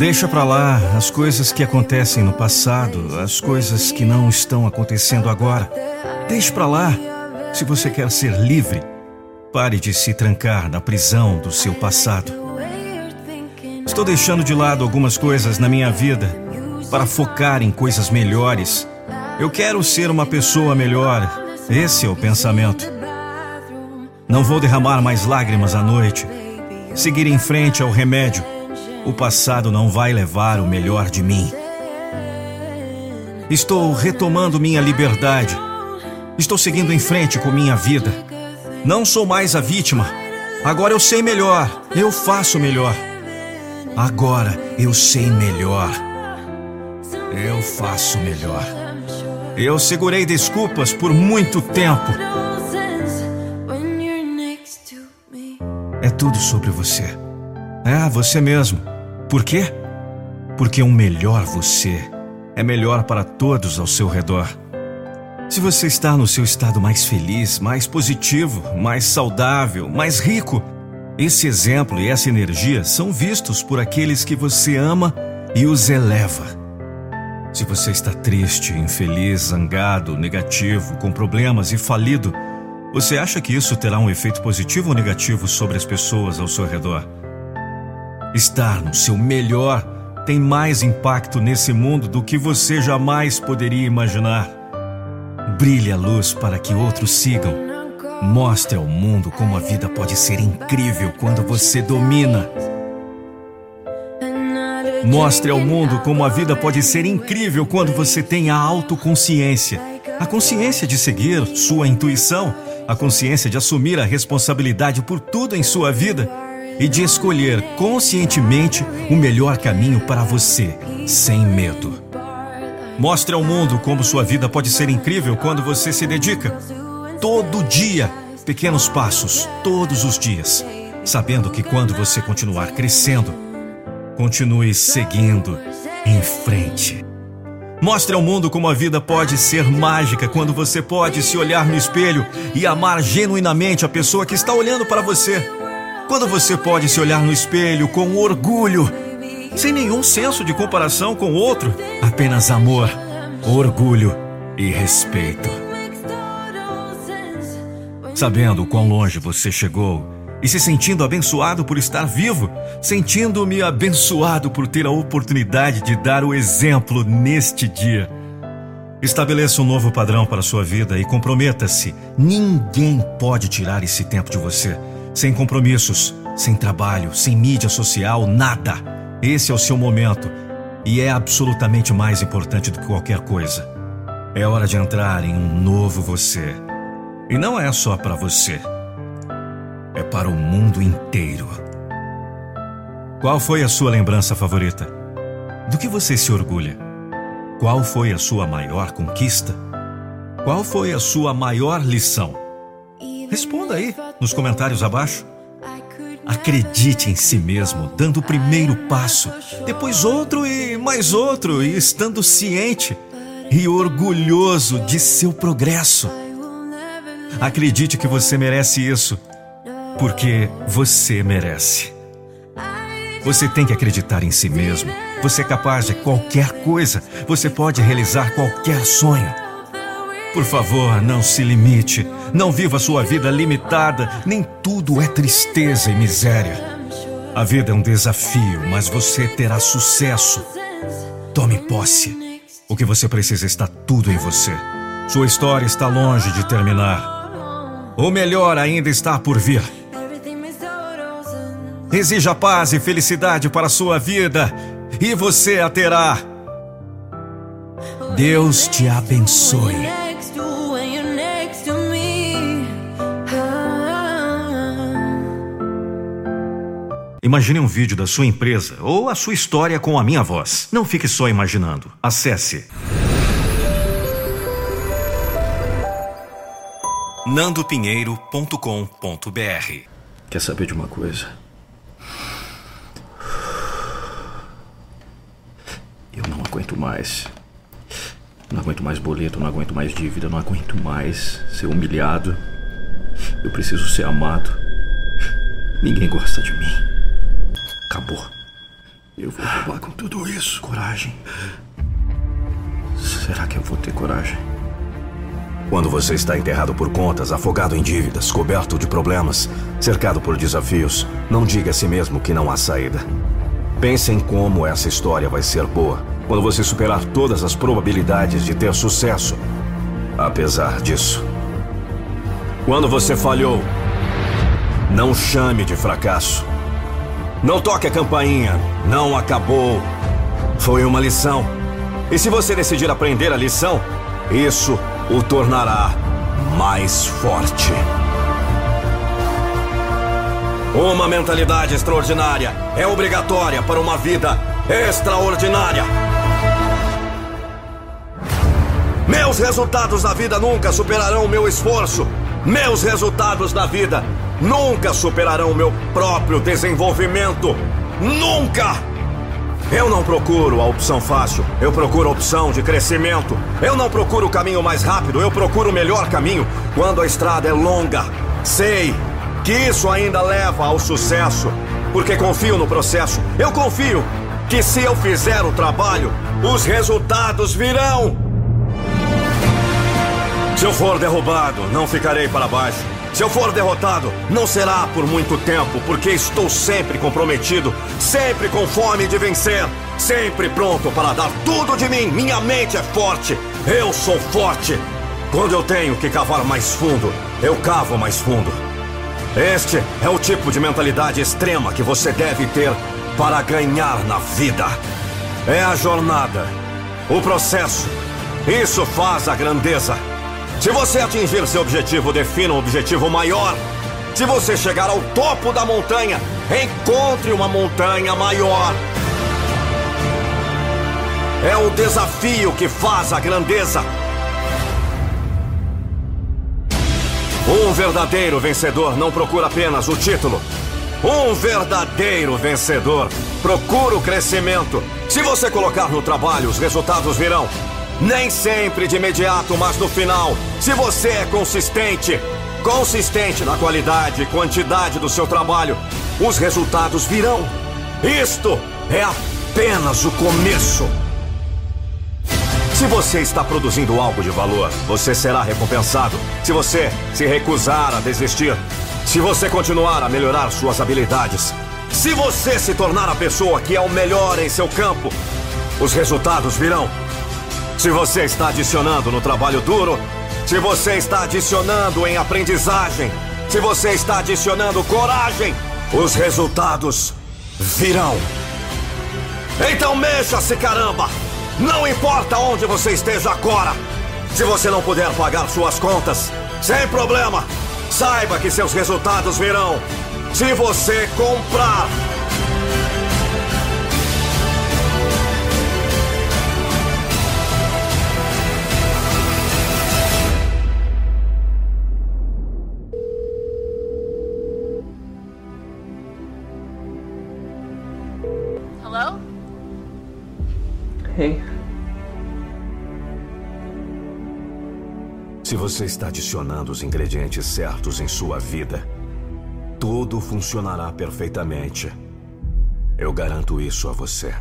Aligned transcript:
Deixa 0.00 0.26
pra 0.26 0.44
lá 0.44 0.76
as 0.96 1.10
coisas 1.10 1.52
que 1.52 1.62
acontecem 1.62 2.22
no 2.24 2.32
passado, 2.32 3.20
as 3.20 3.38
coisas 3.38 3.92
que 3.92 4.04
não 4.04 4.28
estão 4.30 4.66
acontecendo 4.66 5.28
agora. 5.28 5.70
Deixe 6.26 6.50
pra 6.50 6.66
lá. 6.66 6.92
Se 7.52 7.64
você 7.64 7.90
quer 7.90 8.10
ser 8.10 8.32
livre, 8.40 8.82
pare 9.52 9.78
de 9.78 9.92
se 9.92 10.14
trancar 10.14 10.70
na 10.70 10.80
prisão 10.80 11.38
do 11.38 11.52
seu 11.52 11.74
passado. 11.74 12.32
Estou 13.86 14.04
deixando 14.04 14.42
de 14.42 14.54
lado 14.54 14.84
algumas 14.84 15.18
coisas 15.18 15.58
na 15.58 15.68
minha 15.68 15.90
vida 15.90 16.34
para 16.90 17.04
focar 17.04 17.62
em 17.62 17.70
coisas 17.70 18.08
melhores. 18.08 18.88
Eu 19.38 19.50
quero 19.50 19.82
ser 19.84 20.10
uma 20.10 20.24
pessoa 20.24 20.74
melhor. 20.74 21.39
Esse 21.70 22.04
é 22.04 22.08
o 22.08 22.16
pensamento. 22.16 22.84
Não 24.28 24.42
vou 24.42 24.58
derramar 24.58 25.00
mais 25.00 25.24
lágrimas 25.24 25.72
à 25.72 25.80
noite. 25.80 26.26
Seguir 26.96 27.28
em 27.28 27.38
frente 27.38 27.80
ao 27.80 27.92
remédio. 27.92 28.44
O 29.06 29.12
passado 29.12 29.70
não 29.70 29.88
vai 29.88 30.12
levar 30.12 30.58
o 30.58 30.66
melhor 30.66 31.08
de 31.08 31.22
mim. 31.22 31.48
Estou 33.48 33.92
retomando 33.92 34.58
minha 34.58 34.80
liberdade. 34.80 35.56
Estou 36.36 36.58
seguindo 36.58 36.92
em 36.92 36.98
frente 36.98 37.38
com 37.38 37.52
minha 37.52 37.76
vida. 37.76 38.12
Não 38.84 39.04
sou 39.04 39.24
mais 39.24 39.54
a 39.54 39.60
vítima. 39.60 40.10
Agora 40.64 40.92
eu 40.92 40.98
sei 40.98 41.22
melhor. 41.22 41.82
Eu 41.94 42.10
faço 42.10 42.58
melhor. 42.58 42.96
Agora 43.96 44.58
eu 44.76 44.92
sei 44.92 45.30
melhor. 45.30 45.90
Eu 47.32 47.62
faço 47.62 48.18
melhor. 48.18 48.79
Eu 49.56 49.78
segurei 49.78 50.24
desculpas 50.24 50.92
por 50.92 51.12
muito 51.12 51.60
tempo. 51.60 52.12
É 56.02 56.08
tudo 56.08 56.36
sobre 56.38 56.70
você. 56.70 57.04
É, 57.84 58.08
você 58.08 58.40
mesmo. 58.40 58.80
Por 59.28 59.44
quê? 59.44 59.72
Porque 60.56 60.82
um 60.82 60.90
melhor 60.90 61.44
você 61.44 62.10
é 62.56 62.62
melhor 62.62 63.04
para 63.04 63.24
todos 63.24 63.78
ao 63.78 63.86
seu 63.86 64.08
redor. 64.08 64.48
Se 65.48 65.60
você 65.60 65.86
está 65.86 66.16
no 66.16 66.26
seu 66.26 66.44
estado 66.44 66.80
mais 66.80 67.04
feliz, 67.04 67.58
mais 67.58 67.86
positivo, 67.86 68.62
mais 68.76 69.04
saudável, 69.04 69.88
mais 69.88 70.20
rico, 70.20 70.62
esse 71.18 71.46
exemplo 71.46 71.98
e 71.98 72.08
essa 72.08 72.28
energia 72.28 72.84
são 72.84 73.12
vistos 73.12 73.62
por 73.62 73.80
aqueles 73.80 74.24
que 74.24 74.36
você 74.36 74.76
ama 74.76 75.14
e 75.54 75.66
os 75.66 75.90
eleva. 75.90 76.59
Se 77.52 77.64
você 77.64 77.90
está 77.90 78.12
triste, 78.12 78.72
infeliz, 78.72 79.48
zangado, 79.48 80.16
negativo, 80.16 80.96
com 80.98 81.10
problemas 81.10 81.72
e 81.72 81.78
falido, 81.78 82.32
você 82.92 83.18
acha 83.18 83.40
que 83.40 83.54
isso 83.54 83.76
terá 83.76 83.98
um 83.98 84.08
efeito 84.08 84.40
positivo 84.40 84.90
ou 84.90 84.94
negativo 84.94 85.48
sobre 85.48 85.76
as 85.76 85.84
pessoas 85.84 86.38
ao 86.38 86.46
seu 86.46 86.64
redor? 86.64 87.04
Estar 88.34 88.80
no 88.80 88.94
seu 88.94 89.16
melhor 89.18 89.84
tem 90.24 90.38
mais 90.38 90.82
impacto 90.82 91.40
nesse 91.40 91.72
mundo 91.72 92.06
do 92.06 92.22
que 92.22 92.38
você 92.38 92.80
jamais 92.80 93.40
poderia 93.40 93.86
imaginar. 93.86 94.48
Brilhe 95.58 95.90
a 95.90 95.96
luz 95.96 96.32
para 96.32 96.58
que 96.58 96.72
outros 96.72 97.10
sigam. 97.10 97.52
Mostre 98.22 98.76
ao 98.76 98.84
mundo 98.84 99.30
como 99.30 99.56
a 99.56 99.60
vida 99.60 99.88
pode 99.88 100.14
ser 100.16 100.38
incrível 100.38 101.12
quando 101.18 101.42
você 101.42 101.82
domina. 101.82 102.48
Mostre 105.04 105.50
ao 105.50 105.58
mundo 105.60 106.00
como 106.00 106.24
a 106.24 106.28
vida 106.28 106.54
pode 106.54 106.82
ser 106.82 107.06
incrível 107.06 107.64
quando 107.64 107.92
você 107.92 108.22
tem 108.22 108.50
a 108.50 108.56
autoconsciência. 108.56 109.80
A 110.18 110.26
consciência 110.26 110.86
de 110.86 110.98
seguir 110.98 111.46
sua 111.56 111.88
intuição, 111.88 112.54
a 112.86 112.94
consciência 112.94 113.48
de 113.48 113.56
assumir 113.56 113.98
a 113.98 114.04
responsabilidade 114.04 115.00
por 115.02 115.18
tudo 115.18 115.56
em 115.56 115.62
sua 115.62 115.90
vida 115.90 116.30
e 116.78 116.86
de 116.86 117.02
escolher 117.02 117.62
conscientemente 117.76 118.84
o 119.08 119.16
melhor 119.16 119.56
caminho 119.56 120.00
para 120.00 120.22
você, 120.22 120.78
sem 121.06 121.46
medo. 121.46 122.02
Mostre 122.98 123.34
ao 123.34 123.42
mundo 123.42 123.78
como 123.78 124.04
sua 124.04 124.22
vida 124.22 124.48
pode 124.48 124.68
ser 124.68 124.90
incrível 124.90 125.36
quando 125.36 125.62
você 125.62 125.92
se 125.92 126.06
dedica. 126.06 126.50
Todo 127.20 127.64
dia, 127.64 128.10
pequenos 128.44 128.88
passos, 128.88 129.48
todos 129.64 130.04
os 130.04 130.18
dias. 130.18 130.64
Sabendo 131.04 131.50
que 131.50 131.62
quando 131.62 131.94
você 131.94 132.20
continuar 132.20 132.72
crescendo, 132.72 133.49
continue 134.20 134.74
seguindo 134.74 135.58
em 136.04 136.20
frente. 136.20 137.02
Mostre 137.80 138.14
ao 138.14 138.20
mundo 138.20 138.50
como 138.50 138.68
a 138.68 138.74
vida 138.74 139.00
pode 139.00 139.38
ser 139.38 139.64
mágica 139.64 140.28
quando 140.28 140.52
você 140.52 140.82
pode 140.82 141.22
se 141.22 141.38
olhar 141.38 141.64
no 141.64 141.74
espelho 141.74 142.26
e 142.54 142.66
amar 142.66 143.02
genuinamente 143.02 143.82
a 143.82 143.88
pessoa 143.88 144.26
que 144.26 144.34
está 144.34 144.52
olhando 144.52 144.84
para 144.84 145.00
você. 145.00 145.40
Quando 146.06 146.28
você 146.28 146.54
pode 146.54 146.86
se 146.86 147.00
olhar 147.00 147.22
no 147.22 147.32
espelho 147.32 147.88
com 147.88 148.14
orgulho 148.18 148.92
sem 149.56 149.72
nenhum 149.72 150.02
senso 150.02 150.44
de 150.44 150.52
comparação 150.52 151.16
com 151.16 151.32
outro, 151.32 151.74
apenas 152.02 152.50
amor, 152.50 152.90
orgulho 153.42 154.14
e 154.58 154.68
respeito. 154.68 155.48
Sabendo 158.14 158.66
quão 158.66 158.86
longe 158.86 159.18
você 159.18 159.50
chegou 159.50 160.19
e 160.42 160.48
se 160.48 160.58
sentindo 160.58 161.04
abençoado 161.04 161.64
por 161.64 161.76
estar 161.76 162.04
vivo, 162.04 162.50
sentindo-me 162.80 163.62
abençoado 163.62 164.50
por 164.50 164.66
ter 164.66 164.86
a 164.86 164.90
oportunidade 164.90 165.82
de 165.82 165.96
dar 165.96 166.24
o 166.24 166.34
exemplo 166.34 167.04
neste 167.04 167.68
dia. 167.68 168.08
Estabeleça 169.02 169.62
um 169.62 169.64
novo 169.64 169.90
padrão 169.90 170.26
para 170.26 170.40
a 170.40 170.42
sua 170.42 170.62
vida 170.62 170.98
e 170.98 171.04
comprometa-se. 171.04 171.94
Ninguém 172.18 173.02
pode 173.18 173.48
tirar 173.48 173.82
esse 173.82 174.04
tempo 174.04 174.30
de 174.30 174.36
você. 174.36 174.78
Sem 175.14 175.32
compromissos, 175.32 176.14
sem 176.36 176.54
trabalho, 176.54 177.14
sem 177.14 177.34
mídia 177.34 177.68
social, 177.68 178.26
nada. 178.26 178.74
Esse 179.22 179.52
é 179.52 179.54
o 179.54 179.58
seu 179.58 179.76
momento 179.76 180.30
e 180.84 181.00
é 181.00 181.10
absolutamente 181.10 181.92
mais 181.92 182.22
importante 182.22 182.70
do 182.70 182.78
que 182.78 182.86
qualquer 182.86 183.20
coisa. 183.20 183.68
É 184.34 184.46
hora 184.46 184.66
de 184.66 184.76
entrar 184.76 185.24
em 185.24 185.34
um 185.34 185.60
novo 185.60 186.02
você. 186.02 186.54
E 187.28 187.38
não 187.38 187.58
é 187.58 187.72
só 187.72 187.96
para 187.96 188.14
você, 188.14 188.60
é 190.00 190.02
para 190.02 190.28
o 190.28 190.32
mundo 190.32 190.80
inteiro. 190.80 191.48
Qual 193.20 193.38
foi 193.38 193.62
a 193.62 193.68
sua 193.68 193.90
lembrança 193.90 194.34
favorita? 194.34 194.88
Do 195.70 195.76
que 195.76 195.86
você 195.86 196.16
se 196.16 196.32
orgulha? 196.32 196.76
Qual 197.60 197.84
foi 197.84 198.10
a 198.10 198.18
sua 198.18 198.46
maior 198.46 198.92
conquista? 198.92 199.54
Qual 200.42 200.64
foi 200.64 200.94
a 200.94 200.98
sua 200.98 201.34
maior 201.34 201.82
lição? 201.84 202.34
Responda 203.30 203.74
aí 203.74 203.94
nos 204.18 204.32
comentários 204.32 204.82
abaixo. 204.82 205.26
Acredite 206.24 207.10
em 207.10 207.14
si 207.14 207.36
mesmo, 207.36 207.92
dando 207.94 208.20
o 208.20 208.22
primeiro 208.22 208.74
passo, 208.88 209.30
depois 209.66 210.04
outro 210.04 210.46
e 210.46 210.78
mais 210.78 211.12
outro, 211.12 211.62
e 211.62 211.76
estando 211.76 212.22
ciente 212.22 212.96
e 213.50 213.68
orgulhoso 213.68 214.80
de 214.80 214.98
seu 214.98 215.32
progresso. 215.32 216.10
Acredite 217.38 217.98
que 217.98 218.06
você 218.06 218.38
merece 218.38 218.80
isso, 218.80 219.18
porque 219.98 220.48
você 220.66 221.22
merece. 221.22 221.92
Você 223.24 223.48
tem 223.48 223.66
que 223.66 223.72
acreditar 223.72 224.24
em 224.24 224.30
si 224.30 224.48
mesmo. 224.48 224.90
Você 225.22 225.42
é 225.42 225.44
capaz 225.44 225.86
de 225.86 225.94
qualquer 225.94 226.50
coisa. 226.64 227.02
Você 227.28 227.50
pode 227.50 227.82
realizar 227.82 228.34
qualquer 228.34 228.84
sonho. 228.84 229.32
Por 230.32 230.44
favor, 230.44 231.02
não 231.02 231.22
se 231.22 231.42
limite. 231.42 232.06
Não 232.32 232.50
viva 232.50 232.78
sua 232.78 233.02
vida 233.02 233.30
limitada. 233.30 234.10
Nem 234.24 234.46
tudo 234.62 235.02
é 235.02 235.08
tristeza 235.08 235.90
e 235.90 235.94
miséria. 235.94 236.80
A 237.34 237.44
vida 237.44 237.72
é 237.72 237.74
um 237.74 237.82
desafio, 237.82 238.66
mas 238.68 238.88
você 238.88 239.28
terá 239.28 239.60
sucesso. 239.60 240.44
Tome 241.34 241.58
posse. 241.58 242.40
O 242.68 242.76
que 242.76 242.84
você 242.84 243.08
precisa 243.08 243.46
está 243.46 243.66
tudo 243.66 244.10
em 244.10 244.16
você. 244.16 244.52
Sua 245.08 245.26
história 245.26 245.66
está 245.66 245.88
longe 245.88 246.32
de 246.32 246.48
terminar. 246.48 247.94
O 247.96 248.10
melhor 248.10 248.56
ainda 248.56 248.88
está 248.88 249.18
por 249.18 249.38
vir. 249.38 249.62
Exija 251.92 252.34
paz 252.34 252.72
e 252.72 252.78
felicidade 252.78 253.48
para 253.48 253.66
a 253.66 253.70
sua 253.70 253.98
vida 253.98 254.52
e 255.00 255.14
você 255.14 255.60
a 255.60 255.68
terá. 255.68 256.18
Deus 258.16 258.68
te 258.68 258.88
abençoe. 258.88 259.74
Imagine 267.22 267.60
um 267.60 267.66
vídeo 267.66 267.96
da 267.96 268.06
sua 268.06 268.24
empresa 268.24 268.76
ou 268.80 269.08
a 269.08 269.14
sua 269.14 269.34
história 269.34 269.78
com 269.78 269.98
a 269.98 270.04
minha 270.04 270.22
voz. 270.22 270.68
Não 270.72 270.84
fique 270.84 271.06
só 271.06 271.28
imaginando. 271.28 271.92
Acesse 272.02 272.66
nandopinheiro.com.br. 277.26 279.90
Quer 280.28 280.40
saber 280.40 280.66
de 280.66 280.72
uma 280.72 280.88
coisa? 280.88 281.28
Eu 286.12 286.24
não 286.28 286.38
aguento 286.70 286.76
mais. 286.76 287.26
Não 288.52 288.60
aguento 288.60 288.82
mais 288.82 288.98
boleto, 288.98 289.40
não 289.40 289.46
aguento 289.46 289.74
mais 289.74 289.92
dívida, 289.92 290.28
não 290.28 290.38
aguento 290.38 290.76
mais 290.82 291.40
ser 291.52 291.66
humilhado. 291.66 292.36
Eu 293.44 293.50
preciso 293.50 293.88
ser 293.88 294.04
amado. 294.04 294.50
Ninguém 295.82 296.08
gosta 296.08 296.42
de 296.42 296.52
mim. 296.52 296.72
Acabou. 297.90 298.24
Eu 299.18 299.30
vou 299.30 299.44
acabar 299.44 299.80
com 299.80 299.90
tudo 299.90 300.28
isso. 300.28 300.60
Coragem. 300.60 301.14
Será 302.96 303.46
que 303.46 303.56
eu 303.56 303.62
vou 303.62 303.76
ter 303.76 303.92
coragem? 303.92 304.38
Quando 305.68 305.88
você 305.88 306.14
está 306.14 306.36
enterrado 306.36 306.74
por 306.74 306.90
contas, 306.90 307.30
afogado 307.30 307.76
em 307.76 307.82
dívidas, 307.82 308.32
coberto 308.32 308.76
de 308.76 308.88
problemas, 308.88 309.48
cercado 309.80 310.20
por 310.20 310.36
desafios, 310.36 311.06
não 311.30 311.44
diga 311.44 311.70
a 311.70 311.74
si 311.74 311.86
mesmo 311.86 312.20
que 312.20 312.34
não 312.34 312.50
há 312.50 312.56
saída. 312.56 312.98
Pense 313.80 314.10
em 314.10 314.18
como 314.18 314.66
essa 314.66 314.88
história 314.88 315.28
vai 315.28 315.42
ser 315.42 315.64
boa 315.66 316.19
quando 316.30 316.42
você 316.42 316.62
superar 316.62 317.04
todas 317.06 317.42
as 317.42 317.56
probabilidades 317.56 318.44
de 318.44 318.54
ter 318.54 318.72
sucesso. 318.72 319.36
Apesar 320.16 320.80
disso, 320.80 321.24
quando 322.64 322.88
você 322.88 323.16
falhou, 323.16 323.60
não 324.92 325.12
chame 325.12 325.64
de 325.64 325.74
fracasso. 325.74 326.46
Não 327.42 327.60
toque 327.60 327.88
a 327.88 327.90
campainha. 327.90 328.54
Não 328.86 329.16
acabou. 329.16 329.82
Foi 330.56 330.84
uma 330.84 331.00
lição. 331.00 331.44
E 332.12 332.16
se 332.16 332.30
você 332.30 332.54
decidir 332.54 332.88
aprender 332.88 333.32
a 333.32 333.36
lição, 333.36 333.80
isso 334.30 334.78
o 335.10 335.20
tornará 335.24 335.90
mais 336.56 337.06
forte. 337.06 337.72
Uma 340.76 341.08
mentalidade 341.08 341.74
extraordinária 341.74 342.54
é 342.76 342.86
obrigatória 342.86 343.60
para 343.64 343.80
uma 343.80 343.96
vida 343.96 344.38
extraordinária. 344.68 346.09
Meus 349.10 349.40
resultados 349.40 350.04
na 350.04 350.14
vida 350.14 350.38
nunca 350.38 350.70
superarão 350.70 351.24
o 351.24 351.28
meu 351.28 351.48
esforço. 351.48 352.06
Meus 352.46 352.84
resultados 352.84 353.52
na 353.52 353.66
vida 353.66 354.04
nunca 354.40 354.94
superarão 354.94 355.50
o 355.50 355.54
meu 355.54 355.72
próprio 355.92 356.38
desenvolvimento. 356.38 357.56
Nunca! 358.00 358.76
Eu 359.72 359.90
não 359.90 360.04
procuro 360.04 360.60
a 360.60 360.66
opção 360.66 361.00
fácil, 361.00 361.44
eu 361.60 361.72
procuro 361.72 362.08
a 362.08 362.12
opção 362.12 362.52
de 362.52 362.62
crescimento. 362.62 363.36
Eu 363.60 363.74
não 363.74 363.90
procuro 363.90 364.26
o 364.26 364.30
caminho 364.30 364.62
mais 364.62 364.84
rápido, 364.84 365.20
eu 365.20 365.30
procuro 365.30 365.70
o 365.70 365.72
melhor 365.72 366.08
caminho 366.08 366.46
quando 366.76 367.00
a 367.00 367.06
estrada 367.06 367.48
é 367.48 367.52
longa. 367.52 368.04
Sei 368.44 368.94
que 369.42 369.52
isso 369.52 369.90
ainda 369.90 370.22
leva 370.22 370.66
ao 370.66 370.78
sucesso, 370.78 371.52
porque 371.92 372.16
confio 372.16 372.56
no 372.56 372.66
processo. 372.68 373.20
Eu 373.36 373.50
confio 373.50 374.04
que 374.48 374.62
se 374.62 374.82
eu 374.82 374.94
fizer 374.94 375.42
o 375.42 375.50
trabalho, 375.50 376.12
os 376.44 376.64
resultados 376.64 377.52
virão. 377.52 378.29
Se 380.60 380.66
eu 380.66 380.74
for 380.74 380.98
derrubado, 380.98 381.62
não 381.72 381.88
ficarei 381.88 382.28
para 382.28 382.46
baixo. 382.46 382.76
Se 383.14 383.22
eu 383.22 383.30
for 383.30 383.50
derrotado, 383.50 384.12
não 384.28 384.46
será 384.46 384.86
por 384.92 385.06
muito 385.06 385.38
tempo, 385.38 385.80
porque 385.86 386.10
estou 386.10 386.50
sempre 386.50 386.98
comprometido, 386.98 387.74
sempre 387.98 388.46
com 388.50 388.66
fome 388.66 389.06
de 389.06 389.16
vencer, 389.16 389.66
sempre 389.96 390.50
pronto 390.50 390.90
para 390.90 391.14
dar 391.14 391.30
tudo 391.46 391.78
de 391.78 391.88
mim. 391.88 392.08
Minha 392.08 392.42
mente 392.42 392.76
é 392.76 392.82
forte, 392.82 393.38
eu 393.66 393.90
sou 393.90 394.20
forte. 394.20 394.78
Quando 395.32 395.52
eu 395.52 395.62
tenho 395.62 395.96
que 395.96 396.10
cavar 396.10 396.44
mais 396.44 396.74
fundo, 396.74 397.10
eu 397.42 397.56
cavo 397.56 397.96
mais 397.96 398.20
fundo. 398.20 398.52
Este 399.34 399.82
é 400.02 400.10
o 400.10 400.18
tipo 400.18 400.52
de 400.52 400.60
mentalidade 400.60 401.22
extrema 401.22 401.72
que 401.72 401.82
você 401.82 402.12
deve 402.12 402.44
ter 402.48 402.70
para 403.16 403.40
ganhar 403.40 404.04
na 404.04 404.18
vida. 404.18 404.66
É 405.48 405.62
a 405.62 405.74
jornada, 405.74 406.46
o 407.08 407.18
processo. 407.22 407.88
Isso 408.46 408.84
faz 408.84 409.26
a 409.26 409.34
grandeza. 409.34 410.09
Se 410.60 410.70
você 410.70 411.00
atingir 411.00 411.46
seu 411.48 411.62
objetivo, 411.62 412.12
defina 412.12 412.52
um 412.52 412.58
objetivo 412.58 413.08
maior. 413.08 413.56
Se 414.14 414.26
você 414.26 414.58
chegar 414.58 414.90
ao 414.90 415.00
topo 415.14 415.54
da 415.54 415.64
montanha, 415.64 416.20
encontre 416.50 417.32
uma 417.32 417.48
montanha 417.48 418.14
maior. 418.14 418.74
É 421.50 421.56
o 421.56 421.70
desafio 421.70 422.52
que 422.52 422.68
faz 422.68 423.10
a 423.10 423.18
grandeza. 423.18 423.82
Um 427.48 427.72
verdadeiro 427.72 428.38
vencedor 428.38 428.98
não 428.98 429.10
procura 429.10 429.46
apenas 429.46 429.88
o 429.88 429.96
título. 429.96 430.42
Um 431.02 431.32
verdadeiro 431.32 432.36
vencedor 432.36 433.08
procura 433.40 433.96
o 433.96 434.02
crescimento. 434.02 434.82
Se 435.08 435.22
você 435.22 435.50
colocar 435.50 435.88
no 435.88 436.02
trabalho, 436.02 436.50
os 436.50 436.58
resultados 436.58 437.16
virão. 437.16 437.48
Nem 438.00 438.30
sempre 438.30 438.88
de 438.88 438.96
imediato, 438.96 439.56
mas 439.58 439.76
no 439.76 439.88
final. 439.88 440.36
Se 440.60 440.72
você 440.72 441.08
é 441.08 441.26
consistente, 441.26 442.18
consistente 442.62 443.44
na 443.44 443.56
qualidade 443.56 444.22
e 444.22 444.26
quantidade 444.26 444.98
do 444.98 445.08
seu 445.08 445.26
trabalho, 445.26 445.76
os 446.18 446.38
resultados 446.38 447.04
virão. 447.04 447.46
Isto 448.02 448.58
é 448.90 449.02
apenas 449.02 450.04
o 450.04 450.10
começo. 450.12 450.88
Se 452.74 452.86
você 452.86 453.20
está 453.20 453.44
produzindo 453.44 454.00
algo 454.00 454.22
de 454.22 454.30
valor, 454.30 454.70
você 454.86 455.14
será 455.14 455.42
recompensado. 455.42 456.16
Se 456.42 456.50
você 456.50 456.90
se 457.12 457.26
recusar 457.26 457.94
a 457.94 458.00
desistir, 458.00 458.56
se 459.04 459.20
você 459.20 459.50
continuar 459.50 460.02
a 460.02 460.08
melhorar 460.08 460.50
suas 460.50 460.80
habilidades, 460.80 461.52
se 461.90 462.14
você 462.14 462.58
se 462.58 462.72
tornar 462.72 463.10
a 463.10 463.14
pessoa 463.14 463.60
que 463.60 463.76
é 463.76 463.80
o 463.80 463.90
melhor 463.90 464.38
em 464.38 464.48
seu 464.48 464.66
campo, 464.66 465.12
os 465.78 465.92
resultados 465.92 466.56
virão. 466.56 466.88
Se 467.80 467.90
você 467.90 468.24
está 468.24 468.48
adicionando 468.48 469.10
no 469.10 469.22
trabalho 469.22 469.62
duro, 469.62 469.98
se 470.46 470.58
você 470.58 470.96
está 470.96 471.22
adicionando 471.22 472.06
em 472.06 472.14
aprendizagem, 472.14 473.10
se 473.48 473.58
você 473.58 473.92
está 473.92 474.18
adicionando 474.18 474.84
coragem, 474.84 475.54
os 475.90 476.14
resultados 476.14 477.14
virão. 477.58 478.18
Então 479.72 479.96
mexa-se, 479.96 480.56
caramba! 480.56 481.08
Não 481.58 481.88
importa 481.88 482.36
onde 482.36 482.66
você 482.66 482.90
esteja 482.90 483.30
agora. 483.30 483.72
Se 484.34 484.44
você 484.44 484.68
não 484.68 484.82
puder 484.82 485.10
pagar 485.14 485.48
suas 485.48 485.78
contas, 485.78 486.30
sem 486.60 486.86
problema. 486.88 487.46
Saiba 487.90 488.38
que 488.38 488.50
seus 488.50 488.74
resultados 488.74 489.38
virão 489.38 489.80
se 490.34 490.52
você 490.52 491.08
comprar. 491.16 491.88
Se 515.44 515.56
você 515.56 515.84
está 515.84 516.08
adicionando 516.08 516.70
os 516.70 516.82
ingredientes 516.82 517.44
certos 517.44 518.00
em 518.00 518.06
sua 518.06 518.38
vida, 518.38 518.86
tudo 519.80 520.20
funcionará 520.20 520.92
perfeitamente. 520.92 521.92
Eu 522.96 523.12
garanto 523.12 523.60
isso 523.60 523.88
a 523.88 523.92
você. 523.92 524.34